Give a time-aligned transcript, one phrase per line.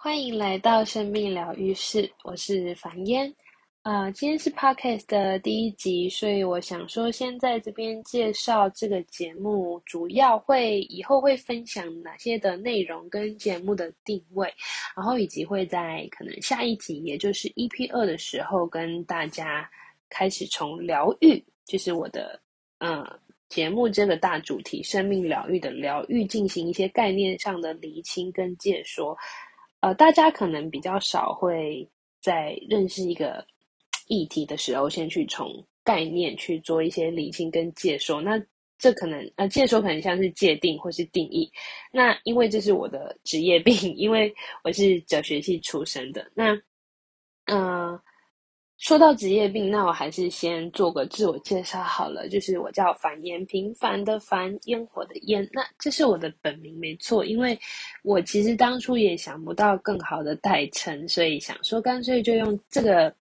[0.00, 3.34] 欢迎来到生命疗愈室，我是樊嫣。
[3.82, 14.48] 呃，今天是 podcast 的第一集，所以我想说，先在这边介绍这个节目，主要会以后会分享哪些的内容跟节目的定位，
[14.96, 19.68] 然后以及会在可能下一集，也就是 EP 二的时候，跟大家
[20.08, 22.40] 开始从疗愈，就是我的
[22.78, 23.04] 嗯
[23.48, 29.18] 节目这个大主题——生命疗愈的疗愈，进行一些概念上的厘清跟解说。
[29.82, 31.88] 呃，大家可能比较少会
[32.20, 33.44] 在认识一个
[34.08, 38.20] 议题的时候，先去从概念去做一些理性跟解说。
[38.20, 38.40] 那
[38.78, 41.50] 这可能呃，解说可能像是界定或是定义。
[41.92, 46.30] 那因为这是我的职业病， 因为我是哲学系出身的。
[46.34, 46.54] 那
[47.46, 47.98] 嗯。
[48.78, 52.28] 说到职业病，那我还是先做个自我介绍好了。
[52.28, 55.46] 就是我叫樊烟，平凡的凡，烟火的烟。
[55.52, 57.24] 那这是我的本名，没错。
[57.24, 57.58] 因为
[58.04, 63.12] 我其实当初也想不到更好的代称，所以想说干脆就用这个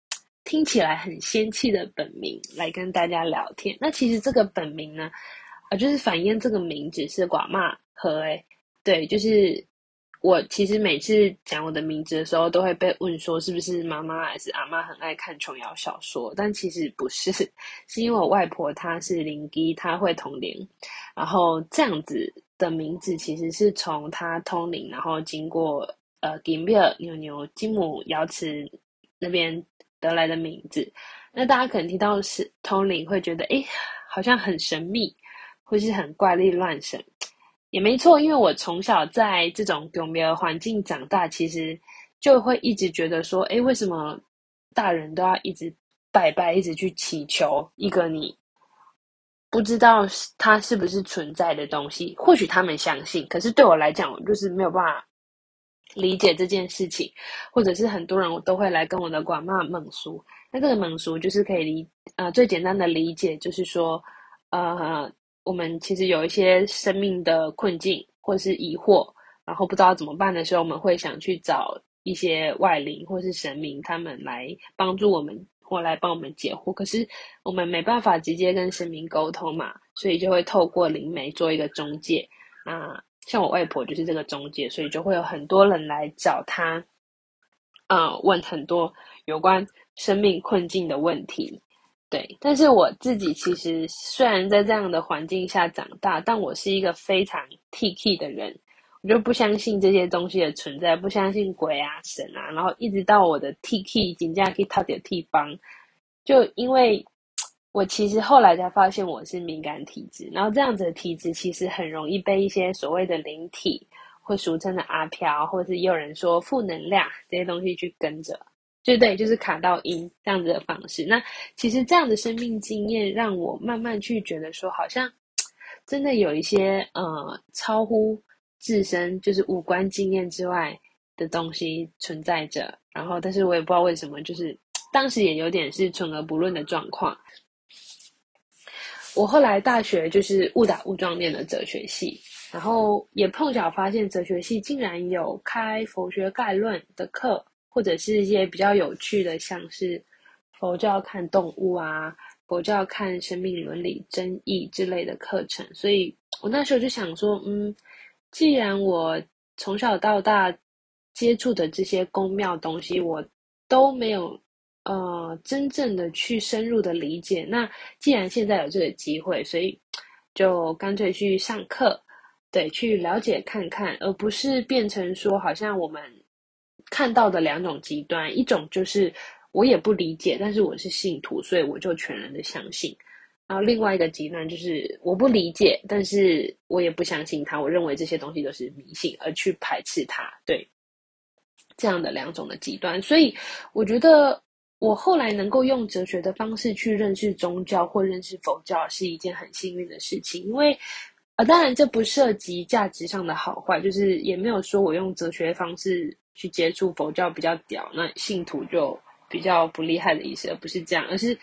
[0.44, 3.76] 听起来很仙气的本名来跟大家聊天。
[3.82, 5.10] 那其实这个本名呢，
[5.72, 8.46] 啊，就是樊烟这个名字是寡骂和诶，
[8.84, 9.66] 对，就是。
[10.22, 17.32] 我其实每次讲我的名字的时候，都会被问说是不是妈妈还是阿妈很爱看琼瑶小说，但其实不是，
[17.88, 20.68] 是因为我外婆她是灵机，她会通灵，
[21.16, 25.88] 然后这样子的名字其实是从她通灵，然后经过
[26.22, 28.70] 呃金比尔牛牛金母瑶池
[29.20, 29.64] 那边
[30.00, 30.92] 得来的名字。
[31.32, 33.64] 那大家可能听到是通灵，会觉得诶
[34.10, 35.16] 好像很神秘，
[35.64, 37.00] 或是很怪力乱神。
[37.72, 41.78] 也没错，因为我从小在这种有没有环境长大，其实
[42.20, 44.18] 就会一直觉得说，哎，为什么
[44.74, 45.74] 大人都要一直
[46.10, 48.34] 拜拜，一直去祈求一个你
[49.50, 50.06] 不知道
[50.38, 52.16] 它是不是存在的东西？
[52.18, 55.06] 或许他们相信，可是对我来讲，我就是没有办法
[55.94, 57.12] 理解这件事情，
[57.52, 60.24] 或者是很多人我都会来跟我的管骂猛叔，
[60.54, 64.02] 那这个猛叔就是可以理，呃，最简单的理解就是说，
[64.52, 65.12] 呃。
[65.48, 69.08] 我们其实有一些生命的困境或是疑惑，
[69.46, 76.74] 然后不知道怎么办的时候，我们会想去找一些外灵或是神明，他们来帮助我们或来帮我们解惑。
[76.74, 77.08] 可是
[77.44, 82.28] 我们没办法直接跟神明沟通嘛，所以就会透过灵媒做一个中介。
[82.66, 86.84] 那像我外婆就是这个中介，所以就会有很多人来找他，
[87.88, 88.94] 啊，问很多
[89.24, 89.66] 有关
[89.96, 91.62] 生命困境的问题。
[92.10, 97.42] 对，但是我自己其实虽然在这样的环境下长大，但我是一个非常
[97.72, 98.58] T K 的人，
[99.02, 105.54] 我就不相信这些东西的存在，不相信鬼啊神啊，然后一直到我的 T K 紧张可以套点 T 帮，
[106.24, 107.06] 就因为
[107.74, 113.86] 我其实后来才发现我是敏感体质，然后这样子的体质其实很容易被一些所谓的灵体，
[114.22, 118.40] 或俗称的阿飘，或者是有人说负能量这些东西去跟着。
[118.88, 121.06] 对对，就是卡到音这样子的方式。
[121.06, 121.22] 那
[121.58, 125.12] 其实这样的生命经验，让我慢慢去觉得说，好像
[125.86, 128.24] 真的有一些呃超乎
[128.60, 130.80] 自身就是五官经验之外
[131.18, 132.80] 的东西存在着。
[132.94, 134.58] 然后，但是我也不知道为什么，就是
[134.94, 137.18] 当时也有点是存而不论的状况。
[139.18, 142.22] 我后来大学就是误打误撞念了哲学系，
[142.54, 147.46] 然后也碰巧发现哲学系竟然有开佛学概论的课。
[147.70, 150.04] 或者是一些比较有趣的，像是
[150.60, 152.16] 佛教看动物啊，
[152.48, 155.66] 佛教看生命伦理争议之类的课程。
[155.74, 157.76] 所以我那时候就想说，嗯，
[158.32, 159.22] 既然我
[159.58, 160.52] 从小到大
[161.14, 163.24] 接触的这些宫庙东西，我
[163.68, 164.40] 都没有
[164.84, 167.70] 呃真正的去深入的理解，那
[168.00, 169.80] 既然现在有这个机会，所以
[170.34, 172.02] 就干脆去上课，
[172.52, 176.02] 对，去了解看看，而不是变成说好像我们。
[176.90, 179.14] 看到的两种极端，一种就是
[179.52, 182.96] 我也不理解，但是我是信徒，所以我就全然的相信。
[183.48, 190.24] 然后另外一个极端就是我不理解，但是我也不相信他，我认为这些东西都是迷信，而去排斥它。
[190.46, 190.70] 对，
[191.78, 193.36] 这样的两种的极端，所以
[193.74, 194.42] 我觉得
[194.80, 200.78] 我后来能够用哲学的方式去认识宗教或认识佛教，是一件很幸运的事情，因为。
[201.38, 208.98] 啊，当然这不涉及价值上的好坏，就是也没有说我用哲学方式去接触佛教比较屌，那信徒就
[209.28, 211.38] 比较不厉害的意思，而不是这样，而是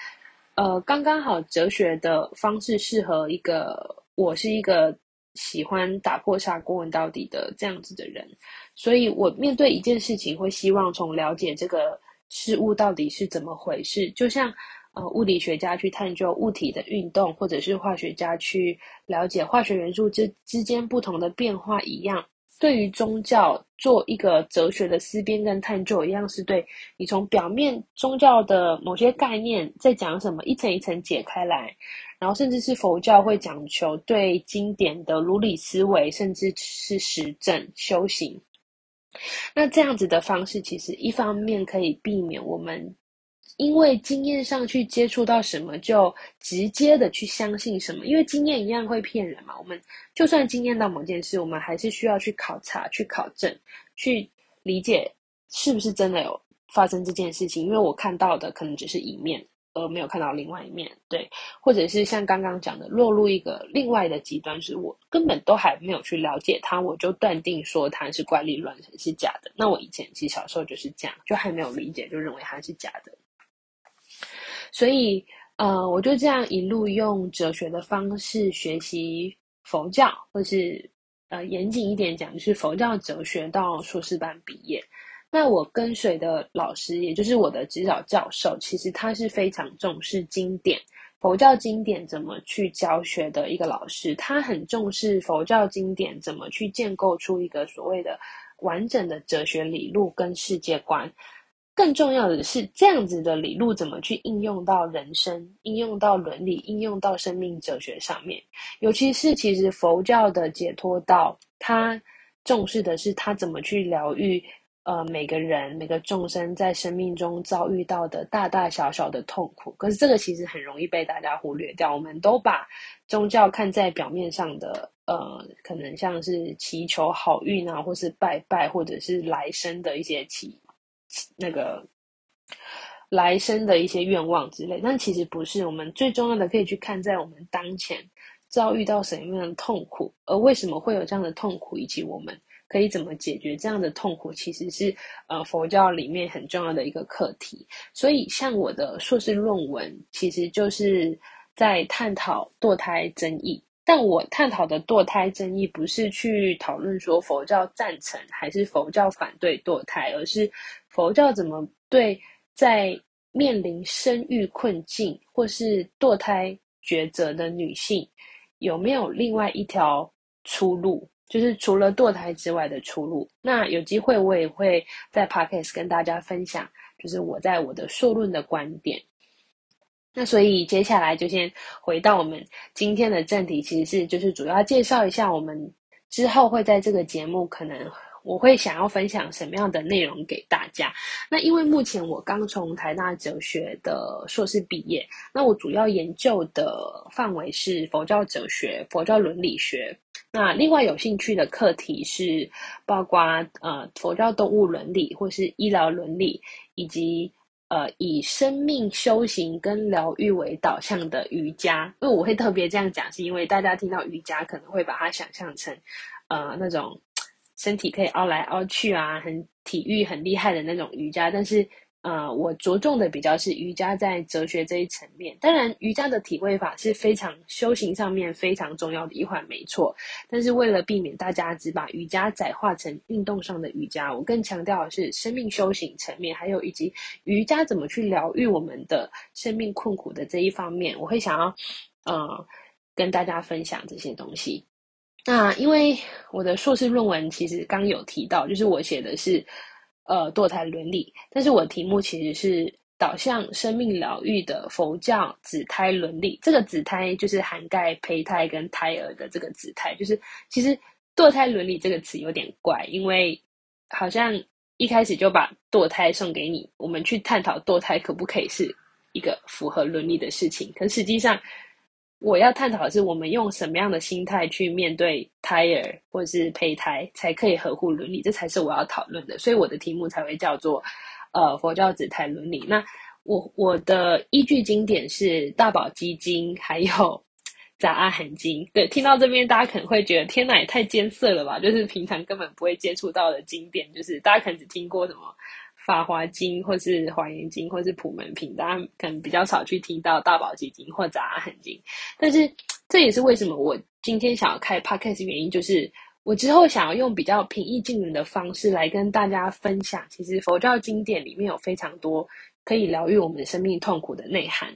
[0.55, 3.77] 呃刚刚好哲学的方式适合一个
[4.15, 4.97] 我是一个
[5.35, 8.25] 喜欢打破砂锅问到底的这样子的人，
[8.77, 14.55] 所以我面对一件事情会希望从了解这个事物到底是怎么回事，就像。
[14.97, 22.25] 呃，物理学家去探究物体的运动，或者是化学家去了解化学元素之之间不同的变化一样，
[22.65, 26.67] 对于宗教做一个哲学的思辨跟探究，一样是对
[26.97, 31.77] 你从表面宗教的某些概念在讲什么，一层一层解开来，
[32.19, 38.41] 然后甚至是佛教会讲求对经典的如理思维，甚至是实证修行。
[39.55, 42.83] 那这样子的方式，其实一方面可以避免我们
[43.57, 49.59] 因为经验上去接触到什么，就直接的去相信什么，因为经验一样会骗人嘛。
[49.59, 49.81] 我们
[50.15, 53.55] 就算经验到某件事，我们还是需要去考察、去考证、
[53.97, 54.31] 去
[54.63, 55.11] 理解
[55.51, 56.41] 是不是真的有
[56.73, 57.65] 发生这件事情。
[57.65, 59.47] 因为我看到的可能只是一面。
[59.77, 61.29] 而没有看到另外一面，对，
[61.61, 69.51] 或者是像刚刚讲的，落入一个另外的极端，是我根本都还没有去了解它，我就断定说它是怪力乱神，是假的。
[69.57, 73.14] 那我以前其实小时候就是这样，就还没有理解，就认为它是假的。
[74.75, 75.25] 所以，
[75.55, 79.33] 呃，我就这样一路用哲学的方式学习
[79.63, 80.91] 佛教，或是
[81.29, 84.83] 呃严谨一点讲，就是佛教哲学到硕士班毕业。
[85.31, 90.77] 那我跟随的老师，也就是我的指导教授，其实他是非常重视经典
[91.21, 94.13] 佛教经典怎么去教学的一个老师。
[94.17, 98.19] 他很重视佛教经典怎么去建构出一个所谓的
[98.59, 101.09] 完整的哲学理路跟世界观。
[101.75, 108.41] 更重要的是，这样子的理路怎么去应用到人生、应用到伦理、应用到生命哲学上面？
[108.81, 112.01] 尤其是其实佛教的解脱道，他
[112.45, 114.43] 重视的是他怎么去疗愈。
[114.85, 121.95] 呃，每个人每个众生在生命中遭遇到的大大小小的痛苦，可是这个其实很容易被大家忽略掉。
[121.95, 122.69] 我们都把
[123.09, 130.55] 宗教看在表面上的，呃，可能像是祈求好运啊，或是拜拜，或者是来生的一些祈
[131.37, 131.87] 那个
[133.09, 134.81] 来生的一些愿望之类。
[134.83, 137.99] 但其实不是，我们最重要的可以去看在我们当前
[138.49, 142.39] 遭遇到什么样的痛苦，而为什么会有这样的痛苦，以及我们。
[142.67, 144.33] 可以怎么解决这样的痛苦？
[144.33, 144.93] 其实是
[145.29, 147.65] 呃佛教里面很重要的一个课题。
[147.93, 151.17] 所以，像我的硕士论文，其实就是
[151.55, 153.63] 在探讨堕胎争议。
[153.85, 160.51] 但我探讨的堕胎争议，不是去讨论说佛教赞成还是佛教反对堕胎，而是
[160.95, 162.19] 佛教怎么对
[162.55, 162.97] 在
[163.33, 168.09] 面临生育困境或是堕胎抉择的女性，
[168.59, 170.09] 有没有另外一条
[170.45, 171.11] 出路？
[171.29, 173.29] 就是除了堕胎之外的出路。
[173.43, 176.65] 那有机会我也会在 podcast 跟大家分享，
[176.97, 179.03] 就是我在我的硕论的观点。
[180.15, 181.51] 那所以接下来就先
[181.83, 182.41] 回到我们
[182.73, 185.75] 今天的正题，其实是就是主要介绍一下我们
[186.09, 187.91] 之后会在这个节目可能。
[188.25, 190.91] 我会想要分享什么样的内容给大家？
[191.31, 199.97] 那因为目前我刚从台大哲学的硕士毕业，那我主要研究的范围是佛教哲学、佛教伦理学。
[200.33, 202.51] 那另外有兴趣的课题是
[202.87, 203.21] 包括
[203.61, 206.41] 呃佛教动物伦理或是医疗伦理，
[206.75, 207.31] 以及
[207.69, 211.95] 呃以生命修行跟疗愈为导向的瑜伽。
[212.01, 215.77] 因为我会特别这样讲，是因为大家听到瑜伽可能会把它想象成
[216.29, 216.99] 呃那种。
[217.57, 221.67] 身体可以凹来凹去啊，很体育很厉害的那种瑜伽，但是
[222.03, 225.35] 呃，我着重的比较是瑜伽在哲学这一层面。
[225.41, 229.97] 当然，瑜伽的体位法是非常修行上面非常重要的一环，没错。
[230.29, 241.47] 但是为了避免大家只把瑜伽窄化成运动上的瑜伽，我更强调的是生命修行层面，还有以及瑜伽怎么去疗愈我们的生命困苦的这一方面，我会想要
[242.05, 242.47] 呃
[242.95, 244.63] 跟大家分享这些东西。
[245.27, 245.99] 那因为
[246.33, 249.43] 我的硕士论文其实刚有提到，就是我写的是
[250.05, 256.39] 呃堕胎伦理，但是我的题目其实是导向生命疗愈的佛教子胎伦理。
[256.43, 260.79] 这个子胎就是涵盖胚胎跟胎儿的这个子胎，就是其实
[261.17, 263.43] 堕胎伦理这个词有点怪，因为
[263.89, 264.39] 好像
[264.77, 268.69] 一开始就把堕胎送给你，我们去探讨堕胎可不可以是
[269.13, 271.41] 一个符合伦理的事情，可实际上。
[272.25, 278.23] 我要探讨的是，我们用什么样的心态去面对胎儿或者是胚胎，才可以合乎伦理？
[278.23, 279.39] 这才是我要讨论的。
[279.39, 280.83] 所以我的题目才会叫做
[281.35, 282.65] “呃佛教子胎伦理”。
[282.67, 282.83] 那
[283.25, 287.23] 我我的依据经典是大宝基金，还有
[287.79, 288.67] 杂阿含经。
[288.73, 291.59] 对，听到这边大家可能会觉得天哪，也太艰涩了吧？
[291.59, 295.21] 就是平常根本不会接触到的经典，就是大家可能只听过什么。
[295.87, 301.81] 法华经，或是华严经，或是普门品，大家可能比较少去听到大宝积经或杂阿经。
[302.19, 302.51] 但是
[302.89, 305.91] 这也是为什么我今天想要开 podcast 原因，就是
[306.23, 310.05] 我之后想要用比较平易近人的方式来跟大家分享。
[310.09, 312.27] 其实佛教经典里面有非常多
[312.65, 314.75] 可以疗愈我们生命痛苦的内涵。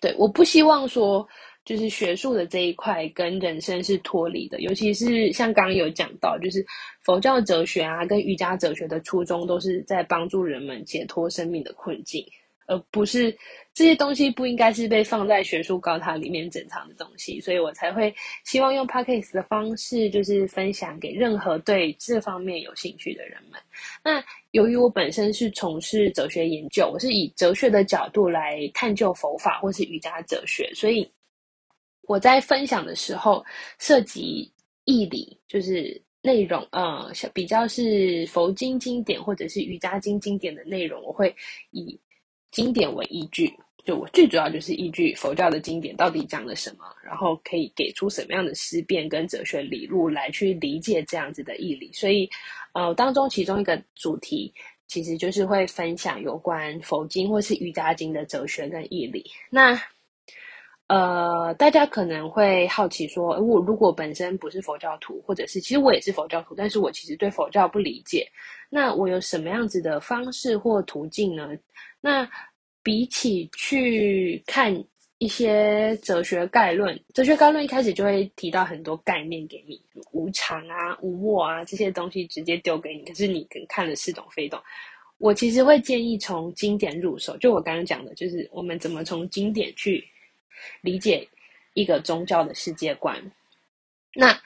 [0.00, 1.26] 对，我不希望说
[1.64, 6.64] 就是学术的这一块跟人生是脱离的，尤其是像刚刚有讲到，就是
[7.00, 12.22] 佛教哲学啊，跟瑜伽哲学的初衷都是在帮助人们解脱生命的困境，
[12.66, 13.34] 而不是
[13.72, 23.58] 这些东西不应该是被放在学术高塔里面珍藏的东西，所以我才会希望用 podcast 的方式，就是分享给任何对这方面有兴趣的人们。
[24.04, 31.10] 那由于我本身是从事哲学研究，我是以哲学的角度来探究佛法或是瑜伽哲学，所以。
[32.06, 33.44] 我在分享的时候
[33.78, 34.50] 涉及
[34.84, 41.34] 义理，就是内容，呃，比较是佛经经典或者是瑜伽经经典的内容，我会
[41.70, 41.98] 以
[42.50, 43.52] 经典为依据。
[43.84, 51.92] 就我最主要就是依据佛教的经典到底讲了什么，然后可以给出什么样的思辨跟哲学理路来去理解这样子的义理。
[51.92, 52.26] 所以，
[52.72, 54.50] 呃，当中其中一个主题
[54.88, 59.30] 其实就是会分享有关佛经或是瑜伽经的哲学跟义理。
[59.50, 59.78] 那
[60.86, 68.28] 呃，大家可能会好奇说，我如果本身不是佛教徒，或者是其实我也是佛教徒，但是我其实对佛教不理解，
[68.68, 71.48] 那我有什么样子的方式或途径呢？
[72.02, 72.28] 那
[72.82, 74.84] 比起去看
[75.16, 79.80] 一些哲学概论，哲学概论一开始就会提到很多概念给你，
[80.12, 84.60] 无常啊、无我啊这些东西直接丢给你，可是你可看了似懂非懂。
[85.16, 90.04] 我其实会建议从经典入手，就我刚刚讲的，就是我们怎么从经典去。
[90.80, 91.28] 理解
[91.74, 93.20] 一个宗教的世界观。
[94.14, 94.38] 那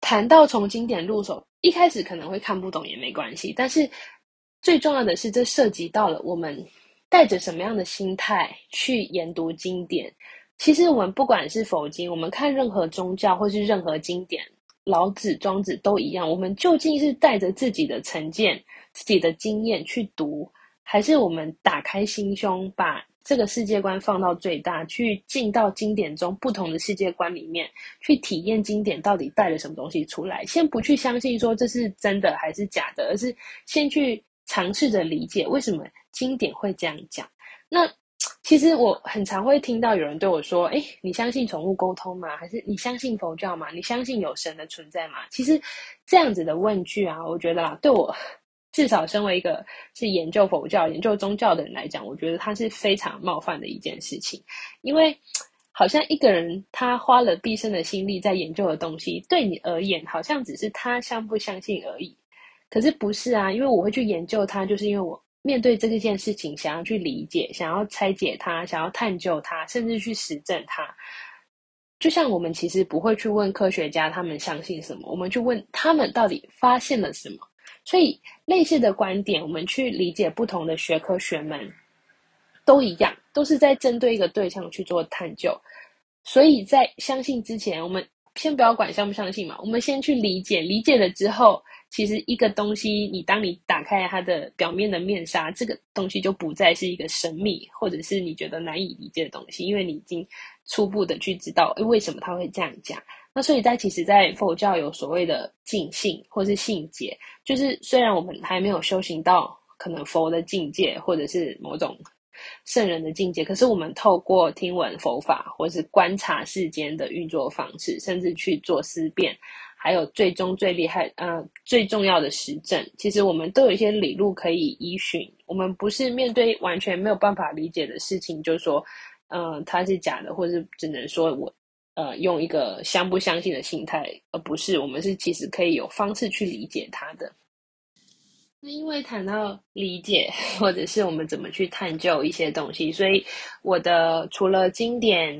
[0.00, 3.52] 谈到从经典入手，一开始可能会看不懂也没关系。
[3.56, 3.88] 但是
[4.62, 6.66] 最重要的是，这涉及到了我们
[7.08, 10.12] 带着什么样的心态去研读经典。
[10.56, 14.42] 其实我们不管是佛经，我们看任何宗教或是任何经典，
[14.84, 16.28] 老子、庄子都一样。
[16.30, 20.50] 我们究竟是带着自己的成见、自己的经验去读，
[20.82, 23.04] 还是我们打开心胸把？
[23.24, 27.68] 这个世界观放到最大，去进到经典中不同的世界观里面，
[28.00, 30.44] 去体验经典到底带了什么东西出来。
[30.44, 37.26] 先不去相信说这是真的还是假的，而是先去尝试着理解为什么经典会这样讲。
[37.70, 37.90] 那
[38.42, 42.36] 其实我很常会听到有人对我说：“哎，你相信宠物沟通吗？
[42.36, 43.70] 还是你相信佛教吗？
[43.70, 45.58] 你相信有神的存在吗？”其实
[46.04, 48.14] 这样子的问句啊，我觉得啊，对我。
[48.74, 49.64] 至少，身为一个
[49.94, 54.42] 是研究佛教、研究宗教的人来讲，我觉得他是非常冒犯的一件事情。
[54.82, 55.16] 因为，
[55.70, 62.18] 好像一个人他花了毕生的心力在研究的东西，对你而言，好像只是他相不相信而已。
[62.68, 70.92] 可是不是啊，因为我会去研究它，就是因为我面对这件事情，想要去理解、想要拆解它、想要探究它，甚至去实证它。
[72.00, 77.36] 就像我们其实不会去问科学家他们相信什么，我们去问他们到底发现了什么。
[77.84, 81.70] 所以，类似的观点，我们去理解不同的学科学门，
[82.64, 85.54] 都一样，都是在针对一个对象去做探究。
[86.22, 88.06] 所以在相信之前，我们
[88.36, 100.26] 先不要管相不相信嘛，我们先去理解，理解了之后，其实一个东西，你当你打开它的表面的面纱，这个东西就不再是一个神秘，或者是你觉得难以理解的东西，因为你已经
[100.66, 102.98] 初步的去知道，为什么他会这样讲。
[103.36, 111.98] 那所以在其实，在佛教有所谓的净性或是性解，就是虽然我们还没有修行到可能佛的境界，或者是某种
[112.64, 119.36] 圣人的境界，可是我们透过听闻佛法，或是观察世间的运作方式，甚至去做思辨，
[119.76, 125.20] 还有最终最厉害，呃，最重要的实证，其实我们都有一些理路可以依循。
[125.46, 128.80] 我们不是面对完全没有办法理解的事情，就说，
[129.26, 131.52] 嗯，它是假的，或者只能说我。
[131.94, 137.30] 呃，用一个相不相信的心态，而不是我们是其实可以有方式去理解它的。
[138.58, 143.24] 那因为谈到理解，或者是我们怎么去探究一些东西，所以
[143.62, 145.38] 我的除了经典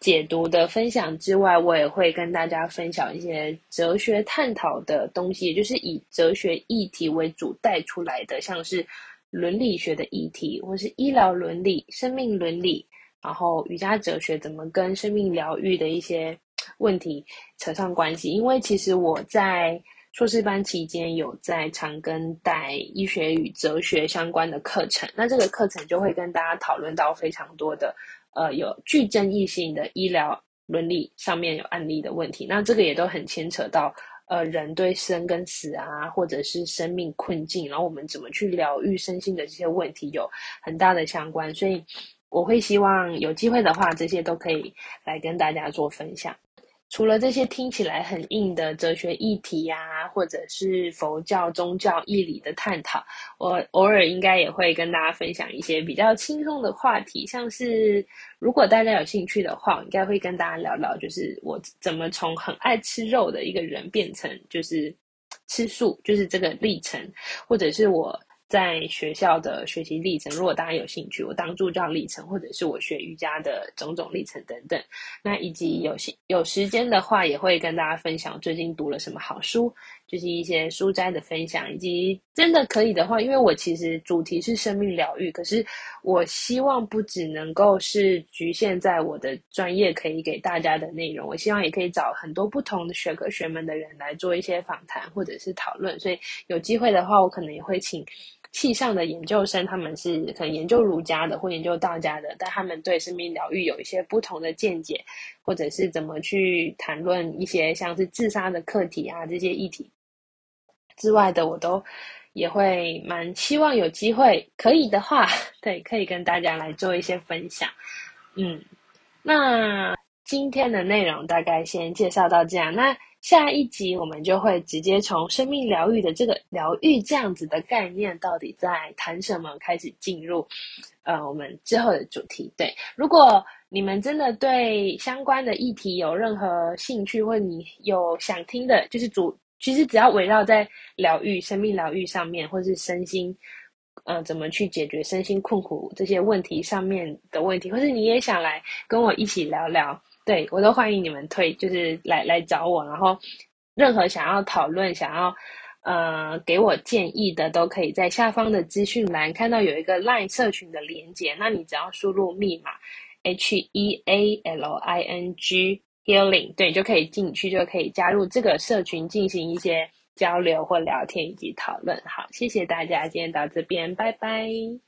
[0.00, 8.86] 解读的分享之外，我也会跟大家分享一些哲学探讨的东西，也就是以哲学议题为主带出来的，像是
[9.30, 12.86] 伦理学的议题，或是医疗伦理、生命伦理。
[13.22, 16.38] 然后瑜伽哲学怎么跟生命疗愈的一些
[16.78, 17.24] 问题
[17.58, 18.30] 扯上关系？
[18.30, 19.82] 因为其实我在
[20.12, 27.94] 硕士班期间有在长庚带医学与哲学相关的课程，那这个课程就会跟大家讨论到非常多的
[28.34, 33.94] 呃有具争议性的医疗伦理上面有案例的问题，那这个也都很牵扯到
[34.28, 40.28] 呃人对生跟死啊，或者是生命困境，然后我们怎么去疗愈身心的这些问题有
[40.62, 41.84] 很大的相关，所以。
[42.28, 44.72] 我会希望有机会的话，这些都可以
[45.04, 46.34] 来跟大家做分享。
[46.88, 53.04] 除了这些听起来很硬的哲学议题呀，或者是佛教宗教义理的探讨，
[53.38, 58.06] 我偶尔应该也会跟大家分享一些比较轻松的话题，像是
[58.38, 64.94] 如果大家有兴趣的话，应该会跟大家聊聊，就是我怎么从很爱吃肉的一个人变成就是
[65.48, 67.00] 吃素，就是这个历程，
[67.48, 68.16] 或者是我。
[68.48, 74.80] 在学校的学习历程，如果大家有兴趣，我当助教历程，或者是我学瑜伽的种种历程等等，
[75.22, 75.96] 那以及有
[76.28, 79.74] 有时间的话，也会跟大家分享最近读了什么好书。
[80.06, 85.64] 就是一些书斋的分享，以及真的可以的话，因为我其实主题是生命疗愈，可是
[86.02, 95.98] 我希望不只能够是局限在我的专业可以给大家的内容，我希望也可以找很多不同的学科学门的人来做一些访谈或者是讨论。
[95.98, 98.04] 所以有机会的话，我可能也会请
[98.52, 105.04] 系上的研究生，他们是可能研究儒家的或研究道家的，但他们对生命疗愈有一些不同的见解，
[105.42, 109.90] 或者是怎么去谈论一些像是自杀的课题啊这些议题。
[110.96, 111.82] 之外的我都
[112.32, 115.26] 也会蛮希望有机会可以的话，
[115.62, 117.68] 对，可以跟大家来做一些分享。
[118.34, 118.62] 嗯，
[119.22, 122.74] 那今天的内容大概先介绍到这样。
[122.74, 130.46] 那下一集我们就会直接从生命疗愈的这个疗愈这样子的概念到底在谈什么开始进入，
[131.04, 132.52] 呃，我们之后的主题。
[132.56, 139.34] 对，如果你们真的对相关的议题有任何兴趣，或你有想听的，就是主。
[139.58, 143.36] 其实只要围绕在疗愈、生命疗愈上面，或是身心，
[144.04, 152.84] 呃，怎么去解决身心困苦这些问题上面的问题，或是你也想来跟我一起聊聊，对我都欢迎你们推，就是来来找我。
[152.84, 153.18] 然后，
[153.74, 155.34] 任何想要讨论、想要
[155.82, 162.70] 呃给我建议的，都可以在下方的资讯栏看到有一个 LINE 社群的连接，那你只要输入密码
[163.22, 165.82] H E A L I N G。
[166.06, 172.00] Healing，对，就可以进去，就可以加入这个社群进行一些交流或聊天以及讨论。
[172.06, 174.85] 好，谢谢大家，今天到这边，拜拜。